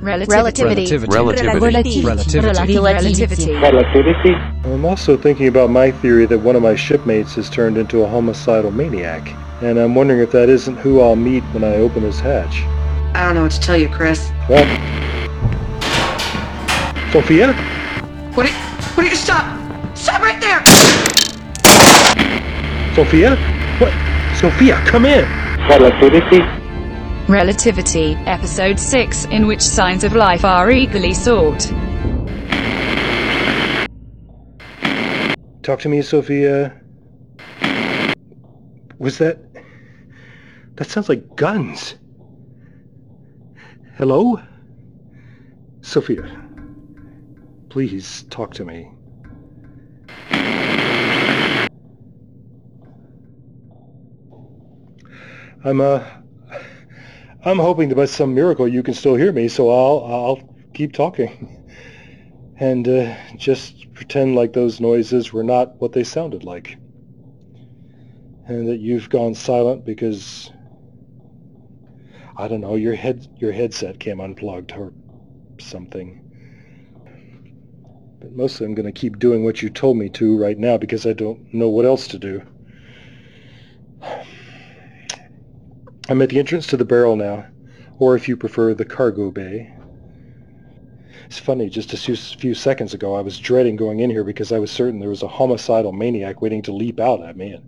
Relativity. 0.00 0.96
Relativity. 0.96 2.04
Relativity. 2.04 2.78
Relativity. 2.78 3.52
Relativity. 3.52 4.34
I'm 4.64 4.84
also 4.84 5.16
thinking 5.16 5.48
about 5.48 5.70
my 5.70 5.90
theory 5.90 6.26
that 6.26 6.38
one 6.38 6.54
of 6.56 6.62
my 6.62 6.76
shipmates 6.76 7.34
has 7.34 7.50
turned 7.50 7.76
into 7.76 8.02
a 8.02 8.08
homicidal 8.08 8.70
maniac. 8.70 9.28
And 9.62 9.78
I'm 9.78 9.94
wondering 9.94 10.20
if 10.20 10.30
that 10.32 10.48
isn't 10.48 10.76
who 10.76 11.00
I'll 11.00 11.16
meet 11.16 11.42
when 11.52 11.64
I 11.64 11.76
open 11.76 12.02
this 12.02 12.20
hatch. 12.20 12.62
I 13.16 13.24
don't 13.24 13.34
know 13.34 13.42
what 13.42 13.52
to 13.52 13.60
tell 13.60 13.76
you, 13.76 13.88
Chris. 13.88 14.30
Well... 14.48 14.64
Sophia? 17.12 17.52
What 18.34 18.46
do 18.46 18.52
you, 18.52 18.58
what 18.58 19.06
are 19.06 19.08
you 19.08 19.16
stop? 19.16 19.96
Stop 19.96 20.22
right 20.22 20.40
there! 20.40 20.64
Sophia? 22.94 23.36
What? 23.78 23.92
Sophia, 24.36 24.76
come 24.86 25.06
in! 25.06 25.24
Relativity. 25.68 26.57
Relativity. 27.28 28.14
Episode 28.24 28.80
6, 28.80 29.26
in 29.26 29.46
which 29.46 29.60
signs 29.60 30.02
of 30.02 30.14
life 30.14 30.46
are 30.46 30.70
eagerly 30.70 31.12
sought. 31.12 31.60
Talk 35.62 35.78
to 35.80 35.90
me, 35.90 36.00
Sophia. 36.00 36.80
Was 38.96 39.18
that... 39.18 39.40
That 40.76 40.88
sounds 40.88 41.10
like 41.10 41.36
guns. 41.36 41.96
Hello? 43.98 44.40
Sophia. 45.82 46.48
Please, 47.68 48.22
talk 48.30 48.54
to 48.54 48.64
me. 48.64 48.90
I'm, 55.62 55.82
uh... 55.82 56.06
I'm 57.44 57.58
hoping 57.58 57.88
that 57.88 57.94
by 57.94 58.06
some 58.06 58.34
miracle 58.34 58.66
you 58.66 58.82
can 58.82 58.94
still 58.94 59.14
hear 59.14 59.32
me, 59.32 59.48
so 59.48 59.70
I'll, 59.70 60.12
I'll 60.12 60.54
keep 60.74 60.92
talking. 60.92 61.54
And, 62.60 62.88
uh, 62.88 63.14
just 63.36 63.94
pretend 63.94 64.34
like 64.34 64.52
those 64.52 64.80
noises 64.80 65.32
were 65.32 65.44
not 65.44 65.80
what 65.80 65.92
they 65.92 66.02
sounded 66.02 66.42
like. 66.42 66.76
And 68.48 68.68
that 68.68 68.80
you've 68.80 69.08
gone 69.08 69.36
silent 69.36 69.84
because... 69.84 70.50
I 72.36 72.48
don't 72.48 72.60
know, 72.60 72.74
your 72.74 72.94
head, 72.94 73.28
your 73.36 73.52
headset 73.52 74.00
came 74.00 74.20
unplugged 74.20 74.72
or 74.72 74.92
something. 75.58 76.20
But 78.20 78.32
mostly 78.32 78.66
I'm 78.66 78.74
going 78.74 78.92
to 78.92 79.00
keep 79.00 79.18
doing 79.18 79.44
what 79.44 79.62
you 79.62 79.70
told 79.70 79.96
me 79.96 80.08
to 80.10 80.36
right 80.36 80.58
now 80.58 80.78
because 80.78 81.06
I 81.06 81.12
don't 81.12 81.52
know 81.52 81.68
what 81.68 81.84
else 81.84 82.08
to 82.08 82.18
do. 82.18 82.42
I'm 86.10 86.22
at 86.22 86.30
the 86.30 86.38
entrance 86.38 86.66
to 86.68 86.78
the 86.78 86.86
barrel 86.86 87.16
now, 87.16 87.46
or 87.98 88.16
if 88.16 88.28
you 88.28 88.36
prefer, 88.36 88.72
the 88.72 88.86
cargo 88.86 89.30
bay. 89.30 89.74
It's 91.26 91.38
funny, 91.38 91.68
just 91.68 91.92
a 91.92 91.98
few, 91.98 92.54
seconds 92.54 92.94
ago 92.94 93.14
I 93.14 93.20
was 93.20 93.38
dreading 93.38 93.76
going 93.76 94.00
in 94.00 94.08
here 94.08 94.24
because 94.24 94.50
I 94.50 94.58
was 94.58 94.70
certain 94.70 95.00
there 95.00 95.10
was 95.10 95.22
a 95.22 95.28
homicidal 95.28 95.92
maniac 95.92 96.40
waiting 96.40 96.62
to 96.62 96.72
leap 96.72 96.98
out 96.98 97.22
at 97.22 97.36
me. 97.36 97.52
And 97.52 97.64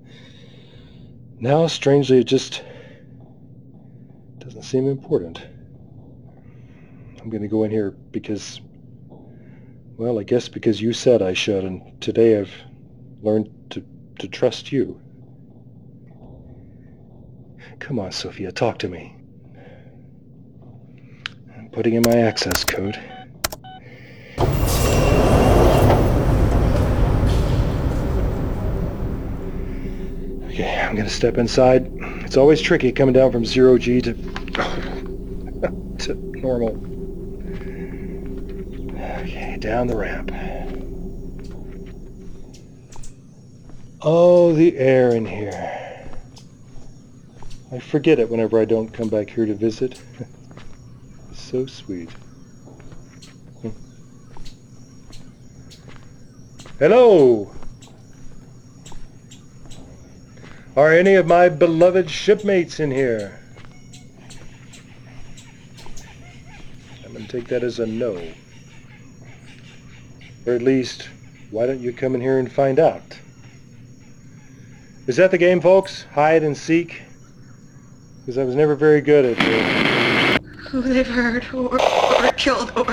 now, 1.39 1.67
strangely, 1.67 2.21
it 2.21 2.25
just 2.25 2.63
doesn't 4.39 4.63
seem 4.63 4.89
important. 4.89 5.43
I'm 7.21 7.29
going 7.29 7.43
to 7.43 7.49
go 7.49 7.65
in 7.65 7.71
here 7.71 7.91
because, 7.91 8.63
well, 9.99 10.19
I 10.19 10.23
guess 10.23 10.49
because 10.49 10.81
you 10.81 10.95
said 10.95 11.21
I 11.21 11.35
should, 11.35 11.65
and 11.65 12.01
today 12.01 12.41
I've 12.41 12.55
learned 13.21 13.51
to, 13.71 13.85
to 14.19 14.29
trust 14.29 14.73
you. 14.73 14.99
Come 17.81 17.99
on, 17.99 18.13
Sophia, 18.13 18.53
talk 18.53 18.79
to 18.81 18.89
me. 18.89 19.17
I'm 21.57 21.71
putting 21.71 21.95
in 21.95 22.03
my 22.03 22.15
access 22.15 22.63
code. 22.63 22.97
Okay, 30.45 30.81
I'm 30.81 30.95
gonna 30.95 31.09
step 31.09 31.39
inside. 31.39 31.91
It's 32.25 32.37
always 32.37 32.61
tricky 32.61 32.93
coming 32.93 33.15
down 33.15 33.33
from 33.33 33.47
zero 33.47 33.79
G 33.79 34.03
to 34.03 34.13
to 35.99 36.15
normal. 36.15 36.77
Okay, 39.23 39.57
down 39.59 39.87
the 39.87 39.97
ramp. 39.97 40.31
Oh, 44.03 44.53
the 44.53 44.77
air 44.77 45.15
in 45.15 45.25
here. 45.25 45.80
I 47.73 47.79
forget 47.79 48.19
it 48.19 48.29
whenever 48.29 48.59
I 48.59 48.65
don't 48.65 48.89
come 48.89 49.09
back 49.09 49.31
here 49.31 49.47
to 49.47 49.55
visit. 49.55 50.01
so 51.33 51.67
sweet. 51.67 52.11
Hello! 56.81 57.53
Are 60.77 60.93
any 60.93 61.15
of 61.15 61.27
my 61.27 61.49
beloved 61.49 62.11
shipmates 62.11 62.81
in 62.81 62.91
here? 62.91 63.39
I'm 67.05 67.13
going 67.13 67.27
to 67.27 67.31
take 67.31 67.49
that 67.49 67.63
as 67.63 67.79
a 67.79 67.87
no. 67.87 68.21
Or 70.47 70.55
at 70.55 70.63
least, 70.63 71.09
why 71.51 71.67
don't 71.67 71.81
you 71.81 71.93
come 71.93 72.15
in 72.15 72.21
here 72.21 72.39
and 72.39 72.51
find 72.51 72.81
out? 72.81 73.19
Is 75.07 75.17
that 75.17 75.31
the 75.31 75.39
game, 75.39 75.61
folks? 75.61 76.05
Hide 76.15 76.43
and 76.43 76.57
seek? 76.57 77.03
Because 78.21 78.39
I 78.39 78.45
was 78.45 78.55
never 78.55 78.75
very 78.75 79.01
good 79.01 79.25
at 79.25 79.37
it. 79.39 80.43
Who 80.69 80.83
they've 80.83 81.07
hurt 81.07 81.53
or, 81.53 81.81
or 81.81 82.33
killed 82.33 82.73
or 82.77 82.85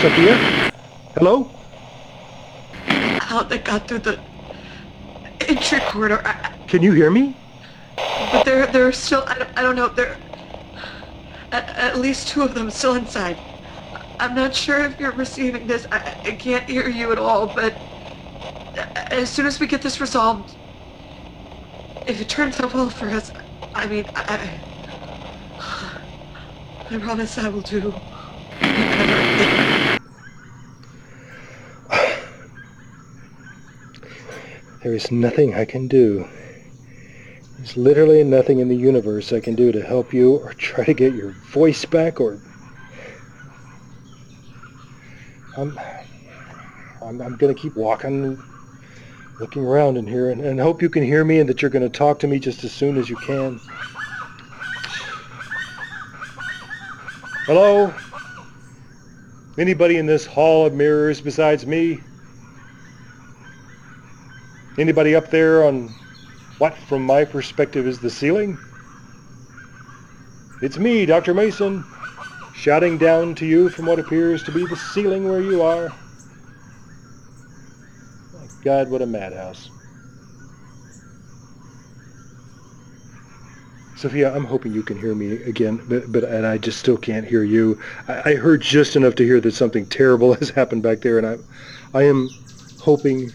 Sophia? 0.00 0.70
Hello? 1.16 1.50
how 3.30 3.44
they 3.44 3.58
got 3.58 3.86
through 3.86 4.00
the 4.00 4.18
entry 5.46 5.78
corridor. 5.80 6.20
I, 6.24 6.52
Can 6.66 6.82
you 6.82 6.90
hear 6.92 7.12
me? 7.12 7.32
but 8.32 8.44
there, 8.44 8.66
there 8.66 8.88
are 8.88 8.92
still, 8.92 9.22
I 9.28 9.38
don't, 9.38 9.50
I 9.56 9.62
don't 9.62 9.76
know, 9.76 9.88
there, 9.88 10.16
at, 11.52 11.68
at 11.76 11.98
least 12.00 12.26
two 12.26 12.42
of 12.42 12.54
them 12.54 12.70
still 12.70 12.94
inside. 12.96 13.36
I'm 14.18 14.34
not 14.34 14.52
sure 14.52 14.84
if 14.84 14.98
you're 14.98 15.12
receiving 15.12 15.68
this. 15.68 15.86
I, 15.92 16.16
I 16.24 16.32
can't 16.32 16.68
hear 16.68 16.88
you 16.88 17.12
at 17.12 17.18
all, 17.18 17.46
but 17.46 17.72
as 19.12 19.30
soon 19.30 19.46
as 19.46 19.60
we 19.60 19.68
get 19.68 19.80
this 19.80 20.00
resolved, 20.00 20.56
if 22.08 22.20
it 22.20 22.28
turns 22.28 22.58
out 22.58 22.74
well 22.74 22.90
for 22.90 23.08
us, 23.10 23.30
I 23.74 23.86
mean, 23.86 24.06
I, 24.14 24.60
I 26.90 26.98
promise 26.98 27.38
I 27.38 27.48
will 27.48 27.60
do. 27.60 27.94
There 34.82 34.94
is 34.94 35.10
nothing 35.10 35.54
I 35.54 35.64
can 35.64 35.88
do. 35.88 36.26
There's 37.58 37.76
literally 37.76 38.24
nothing 38.24 38.60
in 38.60 38.68
the 38.68 38.76
universe 38.76 39.32
I 39.32 39.40
can 39.40 39.54
do 39.54 39.70
to 39.72 39.82
help 39.82 40.14
you 40.14 40.36
or 40.36 40.54
try 40.54 40.84
to 40.84 40.94
get 40.94 41.12
your 41.12 41.30
voice 41.52 41.84
back 41.84 42.20
or... 42.20 42.40
I'm... 45.56 45.78
I'm, 47.02 47.20
I'm 47.20 47.36
going 47.36 47.54
to 47.54 47.60
keep 47.60 47.76
walking, 47.76 48.42
looking 49.40 49.64
around 49.64 49.96
in 49.96 50.06
here, 50.06 50.28
and, 50.28 50.42
and 50.42 50.60
hope 50.60 50.82
you 50.82 50.90
can 50.90 51.02
hear 51.02 51.24
me 51.24 51.38
and 51.38 51.48
that 51.48 51.62
you're 51.62 51.70
going 51.70 51.82
to 51.82 51.88
talk 51.88 52.18
to 52.18 52.28
me 52.28 52.38
just 52.38 52.62
as 52.62 52.72
soon 52.72 52.98
as 52.98 53.08
you 53.08 53.16
can. 53.16 53.58
Hello? 57.46 57.92
Anybody 59.58 59.96
in 59.96 60.04
this 60.04 60.26
hall 60.26 60.66
of 60.66 60.74
mirrors 60.74 61.22
besides 61.22 61.66
me? 61.66 62.00
Anybody 64.78 65.14
up 65.14 65.30
there 65.30 65.64
on 65.64 65.88
what, 66.58 66.76
from 66.76 67.04
my 67.06 67.24
perspective, 67.24 67.86
is 67.86 67.98
the 67.98 68.10
ceiling? 68.10 68.58
It's 70.60 70.78
me, 70.78 71.06
Dr. 71.06 71.32
Mason, 71.32 71.82
shouting 72.54 72.98
down 72.98 73.34
to 73.36 73.46
you 73.46 73.70
from 73.70 73.86
what 73.86 73.98
appears 73.98 74.42
to 74.42 74.52
be 74.52 74.66
the 74.66 74.76
ceiling 74.76 75.28
where 75.28 75.40
you 75.40 75.62
are. 75.62 75.90
God, 78.62 78.90
what 78.90 79.02
a 79.02 79.06
madhouse. 79.06 79.70
Sophia, 83.94 84.34
I'm 84.34 84.44
hoping 84.46 84.72
you 84.72 84.82
can 84.82 84.96
hear 84.96 85.14
me 85.14 85.32
again, 85.42 85.84
but, 85.86 86.10
but 86.10 86.24
and 86.24 86.46
I 86.46 86.58
just 86.58 86.78
still 86.78 86.96
can't 86.96 87.26
hear 87.26 87.42
you. 87.44 87.78
I, 88.08 88.32
I 88.32 88.34
heard 88.36 88.62
just 88.62 88.96
enough 88.96 89.14
to 89.16 89.24
hear 89.24 89.40
that 89.40 89.52
something 89.52 89.86
terrible 89.86 90.34
has 90.40 90.50
happened 90.50 90.82
back 90.82 91.02
there, 91.02 91.18
and 91.18 91.26
I, 91.26 91.38
I 91.98 92.04
am 92.04 92.36
hoping 92.78 93.34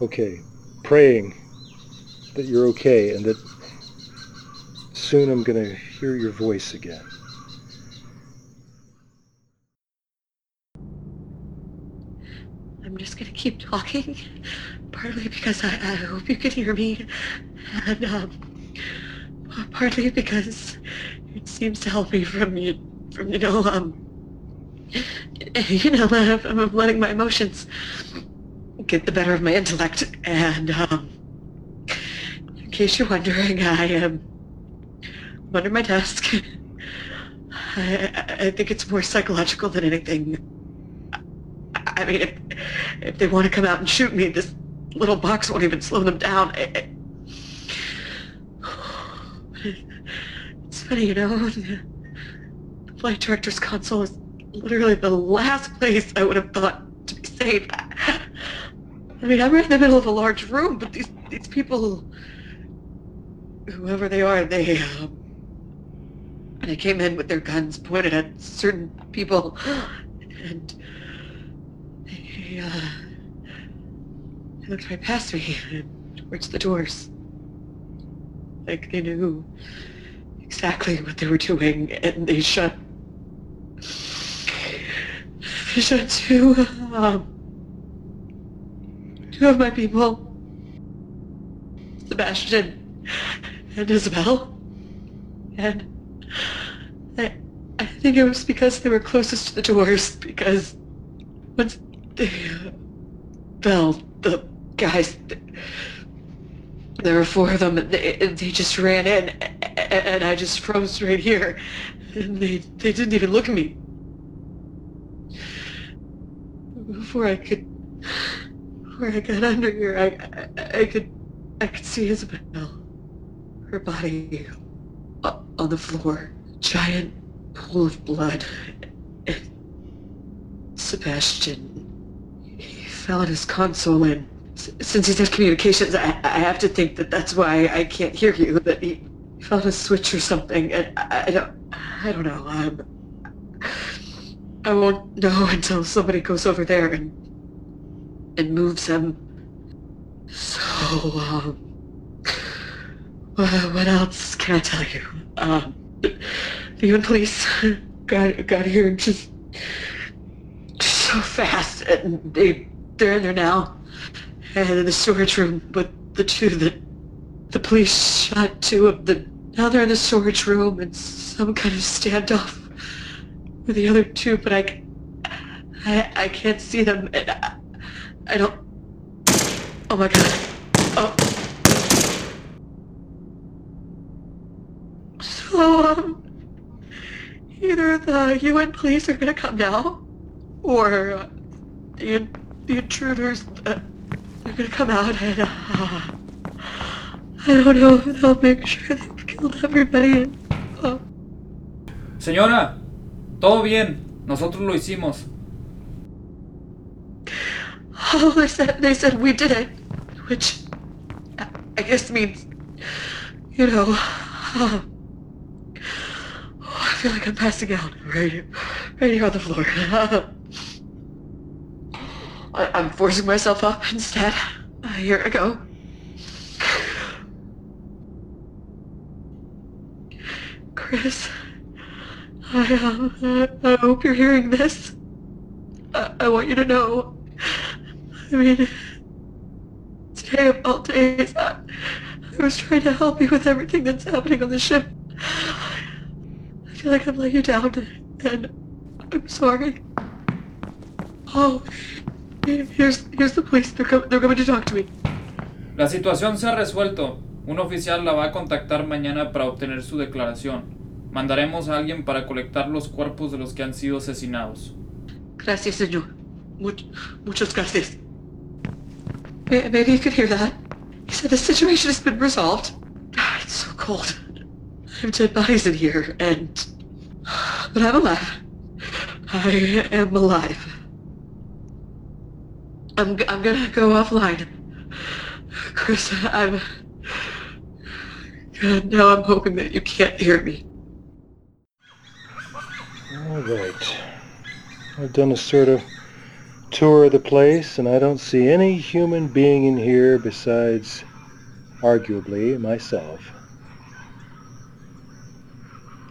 okay, 0.00 0.44
praying 0.82 1.34
that 2.34 2.46
you're 2.46 2.66
okay 2.68 3.10
and 3.10 3.24
that 3.24 3.38
soon 4.92 5.30
I'm 5.30 5.42
going 5.42 5.62
to 5.62 5.76
hear 5.76 6.16
your 6.16 6.32
voice 6.32 6.74
again. 6.74 7.15
I'm 12.96 13.00
just 13.00 13.18
gonna 13.18 13.30
keep 13.30 13.60
talking, 13.60 14.16
partly 14.90 15.24
because 15.24 15.62
I, 15.62 15.68
I 15.68 15.96
hope 15.96 16.30
you 16.30 16.36
can 16.36 16.50
hear 16.50 16.72
me, 16.72 17.06
and 17.84 18.02
um, 18.06 18.30
partly 19.70 20.08
because 20.08 20.78
it 21.34 21.46
seems 21.46 21.78
to 21.80 21.90
help 21.90 22.10
me 22.10 22.24
from 22.24 22.56
you 22.56 22.78
you 23.18 23.38
know, 23.38 23.62
um, 23.64 23.92
you 25.68 25.90
know, 25.90 26.08
I'm, 26.10 26.74
letting 26.74 26.98
my 26.98 27.10
emotions 27.10 27.66
get 28.86 29.04
the 29.04 29.12
better 29.12 29.34
of 29.34 29.42
my 29.42 29.54
intellect, 29.54 30.16
and 30.24 30.70
um, 30.70 31.10
in 32.64 32.70
case 32.70 32.98
you're 32.98 33.10
wondering, 33.10 33.62
I 33.62 33.88
am 33.88 34.22
under 35.52 35.68
my 35.68 35.82
desk. 35.82 36.34
I, 37.76 38.24
I 38.40 38.50
think 38.52 38.70
it's 38.70 38.88
more 38.88 39.02
psychological 39.02 39.68
than 39.68 39.84
anything. 39.84 40.55
I, 41.96 42.04
mean, 42.04 42.20
if, 42.20 42.34
if 43.02 43.18
they 43.18 43.26
want 43.26 43.44
to 43.46 43.50
come 43.50 43.64
out 43.64 43.78
and 43.78 43.88
shoot 43.88 44.12
me, 44.14 44.28
this 44.28 44.54
little 44.94 45.16
box 45.16 45.50
won't 45.50 45.62
even 45.62 45.80
slow 45.80 46.00
them 46.02 46.18
down. 46.18 46.50
I- 46.54 46.72
I- 46.74 46.90
it's 50.68 50.82
funny, 50.82 51.06
you 51.06 51.14
know, 51.14 51.28
the 51.48 51.80
flight 52.98 53.20
director's 53.20 53.58
console 53.58 54.02
is 54.02 54.16
literally 54.52 54.94
the 54.94 55.10
last 55.10 55.74
place 55.78 56.12
I 56.16 56.24
would 56.24 56.36
have 56.36 56.52
thought 56.52 56.82
to 57.08 57.14
be 57.14 57.26
safe. 57.26 57.66
I 57.70 58.20
mean, 59.22 59.40
I'm 59.40 59.52
right 59.52 59.64
in 59.64 59.70
the 59.70 59.78
middle 59.78 59.96
of 59.96 60.06
a 60.06 60.10
large 60.10 60.48
room, 60.50 60.78
but 60.78 60.92
these 60.92 61.08
these 61.30 61.48
people, 61.48 62.04
whoever 63.68 64.08
they 64.08 64.22
are, 64.22 64.44
they 64.44 64.78
um, 64.78 65.16
they 66.60 66.76
came 66.76 67.00
in 67.00 67.16
with 67.16 67.28
their 67.28 67.40
guns 67.40 67.78
pointed 67.78 68.12
at 68.12 68.40
certain 68.40 68.90
people, 69.12 69.56
and 70.44 70.74
they, 72.56 72.62
uh, 72.62 72.70
looked 74.68 74.88
right 74.90 75.00
past 75.00 75.34
me 75.34 75.56
towards 76.16 76.48
the 76.48 76.58
doors, 76.58 77.10
like 78.66 78.90
they 78.90 79.02
knew 79.02 79.44
exactly 80.40 80.96
what 81.02 81.18
they 81.18 81.26
were 81.26 81.38
doing, 81.38 81.92
and 81.92 82.26
they 82.26 82.40
shut. 82.40 82.74
They 85.74 85.82
shot 85.82 86.08
two, 86.08 86.66
um, 86.94 87.26
two 89.32 89.48
of 89.48 89.58
my 89.58 89.70
people, 89.70 90.34
Sebastian 92.08 93.04
and 93.76 93.90
Isabel, 93.90 94.58
and 95.58 95.84
I, 97.18 97.34
I 97.78 97.84
think 97.84 98.16
it 98.16 98.24
was 98.24 98.44
because 98.44 98.80
they 98.80 98.88
were 98.88 99.00
closest 99.00 99.48
to 99.48 99.54
the 99.56 99.62
doors, 99.62 100.16
because 100.16 100.74
once 101.58 101.78
they 102.16 102.30
fell, 103.62 103.92
the 104.20 104.46
guys, 104.76 105.16
there 107.02 107.14
were 107.14 107.24
four 107.24 107.52
of 107.52 107.60
them, 107.60 107.78
and 107.78 107.90
they, 107.90 108.16
they 108.16 108.50
just 108.50 108.78
ran 108.78 109.06
in, 109.06 109.28
and 109.76 110.24
I 110.24 110.34
just 110.34 110.60
froze 110.60 111.00
right 111.02 111.18
here, 111.18 111.58
and 112.14 112.38
they, 112.38 112.58
they 112.58 112.92
didn't 112.92 113.12
even 113.12 113.30
look 113.30 113.48
at 113.48 113.54
me. 113.54 113.76
Before 116.90 117.26
I 117.26 117.36
could, 117.36 117.66
before 118.82 119.08
I 119.08 119.20
got 119.20 119.44
under 119.44 119.70
here, 119.70 119.98
I, 119.98 120.06
I, 120.62 120.80
I 120.80 120.84
could, 120.86 121.10
I 121.60 121.66
could 121.66 121.84
see 121.84 122.08
Isabel, 122.08 122.80
her 123.70 123.78
body 123.78 124.46
on 125.22 125.68
the 125.68 125.78
floor, 125.78 126.32
giant 126.60 127.12
pool 127.54 127.86
of 127.86 128.04
blood. 128.04 128.44
And 129.26 129.50
Sebastian, 130.76 131.95
fell 133.06 133.20
his 133.20 133.44
console, 133.44 134.02
and 134.02 134.26
since 134.56 135.06
he's 135.06 135.18
had 135.18 135.30
communications, 135.30 135.94
I, 135.94 136.18
I 136.24 136.40
have 136.40 136.58
to 136.58 136.68
think 136.68 136.96
that 136.96 137.08
that's 137.08 137.34
why 137.36 137.68
I 137.68 137.84
can't 137.84 138.14
hear 138.14 138.34
you. 138.34 138.58
That 138.58 138.82
he 138.82 139.00
felt 139.40 139.64
a 139.64 139.70
switch 139.70 140.12
or 140.12 140.18
something, 140.18 140.72
and 140.72 140.92
I, 140.98 141.24
I 141.28 141.30
don't, 141.30 141.52
I 141.72 142.12
don't 142.12 142.24
know. 142.24 142.44
Um, 142.48 142.80
I 144.64 144.74
won't 144.74 145.16
know 145.18 145.46
until 145.50 145.84
somebody 145.84 146.20
goes 146.20 146.46
over 146.46 146.64
there 146.64 146.88
and 146.92 147.12
and 148.38 148.52
moves 148.52 148.86
him. 148.86 149.16
So, 150.28 150.60
um, 151.20 151.56
what 153.36 153.86
else 153.86 154.34
can 154.34 154.56
I 154.56 154.58
tell 154.58 154.82
you? 154.82 155.06
Um, 155.36 155.76
the 156.00 156.88
UN 156.88 157.02
police 157.02 157.46
got 158.06 158.48
got 158.48 158.66
here 158.66 158.90
just 158.96 159.30
so 160.80 161.20
fast, 161.20 161.82
and 161.82 162.20
they 162.34 162.66
they're 162.98 163.12
in 163.12 163.22
there 163.22 163.32
now, 163.32 163.76
and 164.54 164.70
in 164.70 164.84
the 164.84 164.92
storage 164.92 165.36
room. 165.36 165.62
But 165.70 165.90
the 166.14 166.24
two 166.24 166.50
that 166.50 166.74
the 167.50 167.60
police 167.60 168.24
shot 168.24 168.60
two 168.60 168.86
of 168.86 169.06
the 169.06 169.26
now 169.56 169.68
they're 169.68 169.82
in 169.82 169.88
the 169.88 169.96
storage 169.96 170.46
room 170.46 170.80
and 170.80 170.94
some 170.94 171.54
kind 171.54 171.74
of 171.74 171.80
standoff 171.80 172.58
with 173.66 173.76
the 173.76 173.88
other 173.88 174.04
two. 174.04 174.36
But 174.36 174.52
I, 174.52 174.82
I, 175.84 176.12
I 176.16 176.28
can't 176.28 176.60
see 176.60 176.82
them, 176.82 177.08
and 177.12 177.30
I, 177.30 177.56
I 178.26 178.36
don't. 178.36 178.60
Oh 179.90 179.96
my 179.96 180.08
god! 180.08 180.48
Oh. 180.98 181.16
So, 185.20 185.86
um, 185.86 186.22
either 187.60 187.98
the 187.98 188.38
UN 188.42 188.72
police 188.72 189.08
are 189.08 189.14
gonna 189.14 189.32
come 189.32 189.56
now, 189.56 190.06
or 190.62 191.12
uh, 191.12 191.28
the 192.66 192.78
intruders, 192.78 193.44
uh, 193.64 193.78
they're 194.44 194.54
gonna 194.54 194.68
come 194.68 194.90
out 194.90 195.20
and, 195.22 195.40
uh, 195.40 195.46
I 197.46 197.62
don't 197.62 197.78
know, 197.78 197.94
if 197.94 198.20
they'll 198.20 198.40
make 198.40 198.66
sure 198.66 198.96
they've 198.96 199.26
killed 199.26 199.56
everybody 199.64 200.22
and, 200.22 200.36
uh, 200.82 200.98
Señora, 202.18 202.76
todo 203.40 203.62
bien. 203.62 204.02
Nosotros 204.26 204.60
lo 204.60 204.74
hicimos. 204.74 205.26
oh, 208.14 208.30
they 208.30 208.48
said, 208.48 208.82
they 208.82 208.94
said 208.94 209.20
we 209.20 209.32
did 209.32 209.52
it, 209.52 209.68
which 210.26 210.58
I, 211.38 211.46
I 211.78 211.82
guess 211.82 212.10
means, 212.10 212.46
you 213.52 213.68
know, 213.68 213.84
uh, 213.88 214.80
oh, 216.60 216.76
I 216.82 216.94
feel 216.96 217.12
like 217.12 217.28
I'm 217.28 217.36
passing 217.36 217.72
out 217.72 217.92
right 218.12 218.32
here, 218.32 218.46
right 219.00 219.12
here 219.12 219.24
on 219.24 219.30
the 219.30 219.38
floor. 219.38 220.32
I'm 222.56 222.90
forcing 222.90 223.26
myself 223.26 223.62
up 223.62 223.92
instead. 223.92 224.32
Here 224.96 225.22
I 225.24 225.28
go. 225.28 225.58
Chris, 230.74 231.28
I, 232.52 232.74
um, 232.74 233.58
I 233.62 233.76
hope 233.76 234.04
you're 234.04 234.14
hearing 234.14 234.50
this. 234.50 234.94
I, 235.94 236.14
I 236.20 236.28
want 236.28 236.48
you 236.48 236.54
to 236.54 236.64
know. 236.64 237.16
I 238.32 238.36
mean, 238.36 238.68
today 240.14 240.46
of 240.48 240.60
all 240.64 240.78
days, 240.78 241.36
I, 241.36 241.56
I 242.38 242.42
was 242.42 242.56
trying 242.56 242.82
to 242.82 242.92
help 242.92 243.20
you 243.20 243.28
with 243.28 243.46
everything 243.46 243.84
that's 243.84 244.04
happening 244.04 244.42
on 244.42 244.48
the 244.48 244.58
ship. 244.58 244.86
I 245.18 246.74
feel 246.74 246.92
like 246.92 247.06
I've 247.06 247.18
let 247.18 247.32
you 247.32 247.42
down, 247.42 247.86
and 248.24 248.46
I'm 249.12 249.28
sorry. 249.28 249.82
Oh, 251.34 251.62
here's 252.46 253.06
here's 253.18 253.34
the 253.34 253.42
police. 253.42 253.72
They're, 253.72 253.86
com- 253.88 254.04
they're 254.08 254.20
coming 254.20 254.36
to 254.38 254.44
talk 254.44 254.64
to 254.66 254.74
me. 254.74 254.86
La 255.76 255.88
situación 255.88 256.38
se 256.38 256.46
ha 256.48 256.54
resuelto. 256.54 257.22
Un 257.46 257.58
oficial 257.60 258.04
la 258.04 258.12
va 258.12 258.24
a 258.26 258.32
contactar 258.32 258.86
mañana 258.86 259.30
para 259.32 259.44
obtener 259.46 259.82
su 259.82 259.98
declaración. 259.98 260.64
Mandaremos 261.12 261.68
a 261.68 261.76
alguien 261.78 262.04
para 262.04 262.26
colectar 262.26 262.68
los 262.68 262.88
cuerpos 262.88 263.30
de 263.32 263.38
los 263.38 263.52
que 263.54 263.62
han 263.62 263.72
sido 263.74 263.98
asesinados. 263.98 264.74
Gracias, 265.36 265.76
señor. 265.76 266.14
Much, 266.58 266.84
muchas 267.24 267.54
gracias. 267.54 267.96
May- 269.50 269.70
Maybe 269.70 269.92
you 269.92 269.98
could 269.98 270.12
hear 270.12 270.28
that. 270.28 270.52
He 271.06 271.12
said 271.12 271.30
the 271.30 271.36
situation 271.36 271.88
has 271.90 272.00
been 272.02 272.18
resolved. 272.18 272.72
Ah, 273.16 273.38
It's 273.42 273.52
so 273.52 273.70
cold. 273.76 274.18
I 274.88 275.02
have 275.02 275.12
dead 275.12 275.32
bodies 275.32 275.66
in 275.66 275.74
here, 275.74 276.16
and... 276.18 276.48
But 277.72 277.82
I'm 277.82 277.96
alive. 277.96 278.40
I 279.32 279.86
am 279.92 280.16
alive. 280.16 280.56
I'm, 282.96 283.18
I'm 283.28 283.42
gonna 283.42 283.68
go 283.68 283.90
offline. 283.90 284.46
Chris, 285.74 286.12
I'm... 286.32 286.60
God, 288.60 288.86
now 288.86 289.14
I'm 289.14 289.22
hoping 289.22 289.56
that 289.56 289.72
you 289.72 289.80
can't 289.82 290.18
hear 290.18 290.42
me. 290.42 290.64
All 293.28 293.42
right. 293.42 293.96
I've 294.98 295.12
done 295.12 295.32
a 295.32 295.36
sort 295.36 295.68
of 295.68 295.82
tour 296.70 297.04
of 297.04 297.12
the 297.12 297.18
place, 297.18 297.78
and 297.78 297.86
I 297.86 297.98
don't 297.98 298.18
see 298.18 298.48
any 298.48 298.78
human 298.78 299.28
being 299.28 299.64
in 299.64 299.76
here 299.76 300.18
besides, 300.18 301.04
arguably, 301.82 302.58
myself. 302.58 303.20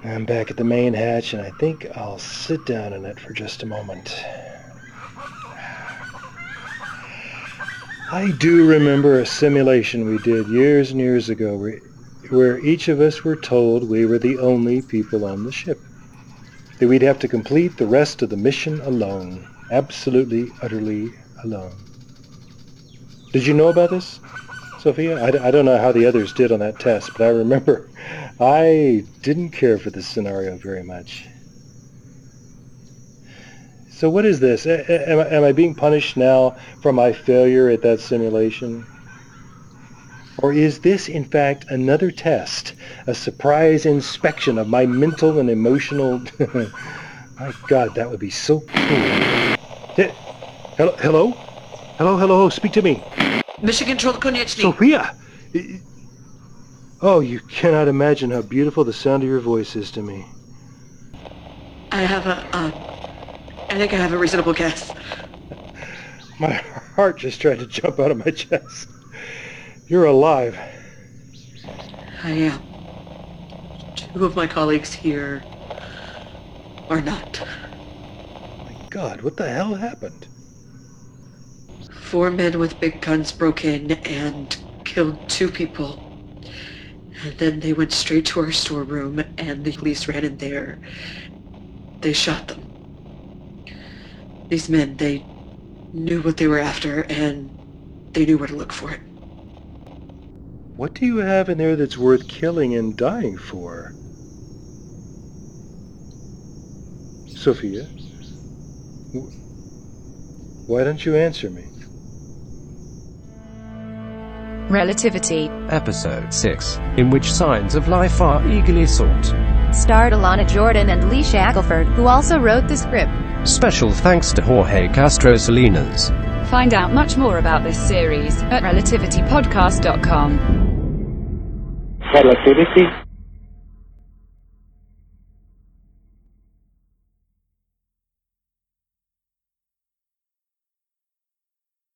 I'm 0.04 0.26
back 0.26 0.52
at 0.52 0.58
the 0.58 0.64
main 0.64 0.94
hatch, 0.94 1.34
and 1.34 1.42
I 1.42 1.50
think 1.60 1.88
I'll 1.98 2.20
sit 2.20 2.64
down 2.68 2.94
in 2.94 3.06
it 3.06 3.20
for 3.20 3.34
just 3.34 3.64
a 3.64 3.66
moment. 3.66 4.24
I 8.16 8.32
do 8.32 8.66
remember 8.66 9.20
a 9.20 9.26
simulation 9.26 10.06
we 10.08 10.20
did 10.20 10.48
years 10.48 10.92
and 10.92 11.02
years 11.02 11.30
ago 11.30 11.58
where, 11.58 11.82
where 12.30 12.60
each 12.60 12.88
of 12.88 13.02
us 13.02 13.26
were 13.26 13.36
told 13.36 13.84
we 13.90 14.06
were 14.06 14.20
the 14.20 14.40
only 14.40 14.82
people 14.82 15.26
on 15.26 15.44
the 15.44 15.52
ship. 15.52 15.84
that 16.80 16.88
we'd 16.90 17.02
have 17.04 17.20
to 17.20 17.28
complete 17.30 17.78
the 17.78 17.88
rest 17.88 18.22
of 18.22 18.30
the 18.30 18.38
mission 18.38 18.82
alone. 18.82 19.50
Absolutely, 19.72 20.54
utterly 20.62 21.16
alone. 21.44 21.88
Did 23.34 23.48
you 23.48 23.54
know 23.54 23.70
about 23.70 23.92
this, 23.92 24.22
Sophia? 24.78 25.22
I, 25.22 25.48
I 25.48 25.52
don't 25.52 25.66
know 25.66 25.80
how 25.80 25.92
the 25.92 26.06
others 26.08 26.34
did 26.34 26.52
on 26.52 26.60
that 26.62 26.80
test, 26.80 27.14
but 27.14 27.24
I 27.26 27.30
remember 27.30 27.92
I 28.40 29.08
didn't 29.24 29.52
care 29.52 29.80
for 29.80 29.92
this 29.92 30.08
scenario 30.08 30.58
very 30.58 30.84
much. 30.84 31.28
So 33.96 34.10
what 34.10 34.26
is 34.26 34.42
this? 34.42 34.66
A- 34.66 34.84
a- 34.92 35.10
Am 35.10 35.20
I, 35.20 35.28
am 35.30 35.44
I 35.46 35.52
being 35.54 35.74
punished 35.74 36.18
now 36.18 36.58
for 36.82 36.92
my 36.92 37.14
failure 37.14 37.70
at 37.70 37.82
that 37.84 38.02
simulation? 38.02 38.86
Or 40.40 40.52
is 40.52 40.80
this, 40.80 41.08
in 41.08 41.24
fact, 41.24 41.64
another 41.70 42.12
test, 42.12 42.74
a 43.08 43.16
surprise 43.16 43.86
inspection 43.86 44.58
of 44.58 44.68
my 44.68 44.86
mental 44.86 45.40
and 45.40 45.50
emotional... 45.50 46.22
my 47.40 47.54
God, 47.70 47.96
that 47.96 48.12
would 48.12 48.20
be 48.20 48.30
so 48.30 48.60
cool. 48.60 49.56
Hello? 50.76 50.94
Hello? 51.00 51.32
Hello, 51.98 52.18
hello, 52.18 52.50
speak 52.50 52.74
to 52.74 52.82
me. 52.82 53.02
Mission 53.62 53.88
Control 53.88 54.16
Konieczny. 54.16 54.62
Sophia! 54.62 55.16
Oh, 57.02 57.22
you 57.22 57.40
cannot 57.40 57.88
imagine 57.88 58.32
how 58.32 58.42
beautiful 58.42 58.84
the 58.84 58.92
sound 58.92 59.24
of 59.24 59.30
your 59.30 59.40
voice 59.40 59.78
is 59.78 59.90
to 59.92 60.02
me. 60.02 60.26
I 61.94 62.02
have 62.02 62.26
a, 62.26 62.46
um, 62.58 62.85
I 63.76 63.78
think 63.78 63.92
I 63.92 63.98
have 63.98 64.14
a 64.14 64.18
reasonable 64.18 64.54
guess. 64.54 64.94
My 66.40 66.54
heart 66.96 67.18
just 67.18 67.42
tried 67.42 67.60
to 67.60 67.66
jump 67.66 68.00
out 68.00 68.10
of 68.10 68.16
my 68.26 68.32
chest. 68.32 68.88
You're 69.90 70.06
alive. 70.06 70.58
I 72.24 72.32
am. 72.32 72.62
Two 73.98 74.24
of 74.24 74.34
my 74.34 74.48
colleagues 74.48 74.94
here 74.94 75.44
are 76.90 77.02
not. 77.02 77.42
My 78.64 78.78
God, 78.92 79.24
what 79.24 79.36
the 79.36 79.50
hell 79.50 79.76
happened? 79.76 80.26
Four 81.92 82.32
men 82.32 82.58
with 82.58 82.80
big 82.80 83.02
guns 83.02 83.34
broke 83.34 83.66
in 83.66 83.92
and 84.06 84.56
killed 84.86 85.20
two 85.28 85.52
people. 85.52 86.00
And 87.24 87.34
then 87.40 87.60
they 87.60 87.74
went 87.74 87.92
straight 87.92 88.26
to 88.28 88.40
our 88.40 88.54
storeroom 88.54 89.22
and 89.38 89.66
the 89.66 89.74
police 89.74 90.08
ran 90.08 90.24
in 90.24 90.38
there. 90.38 90.80
They 92.00 92.14
shot 92.14 92.48
them. 92.48 92.75
These 94.50 94.70
men, 94.70 94.98
they 94.98 95.26
knew 95.92 96.22
what 96.22 96.38
they 96.38 96.48
were 96.48 96.60
after 96.60 97.02
and 97.10 97.50
they 98.14 98.26
knew 98.26 98.38
where 98.38 98.48
to 98.48 98.56
look 98.56 98.72
for 98.72 98.92
it. 98.92 99.00
What 100.76 100.94
do 100.94 101.06
you 101.06 101.18
have 101.18 101.50
in 101.50 101.58
there 101.58 101.76
that's 101.76 101.98
worth 101.98 102.28
killing 102.28 102.76
and 102.76 102.96
dying 102.98 103.38
for? 103.38 103.94
Sophia? 107.28 107.86
Why 110.68 110.84
don't 110.84 111.06
you 111.06 111.16
answer 111.16 111.50
me? 111.50 111.64
Relativity. 114.70 115.48
Episode 115.70 116.34
6, 116.34 116.78
in 116.98 117.10
which 117.10 117.32
signs 117.32 117.76
of 117.76 117.88
life 117.88 118.20
are 118.20 118.46
eagerly 118.48 118.86
sought. 118.86 119.26
Starred 119.74 120.14
Alana 120.14 120.48
Jordan 120.48 120.90
and 120.90 121.10
Lee 121.10 121.24
Shackelford, 121.24 121.88
who 121.88 122.08
also 122.08 122.40
wrote 122.40 122.68
the 122.68 122.76
script. 122.76 123.12
Special 123.46 123.92
thanks 123.92 124.34
to 124.34 124.42
Jorge 124.42 124.88
Castro 124.88 125.38
Salinas. 125.38 126.10
Find 126.50 126.74
out 126.74 126.94
much 126.94 127.16
more 127.16 127.38
about 127.38 127.64
this 127.64 127.78
series 127.88 128.42
at 128.44 128.64
relativitypodcast.com. 128.64 130.40
Relativity. 132.12 133.05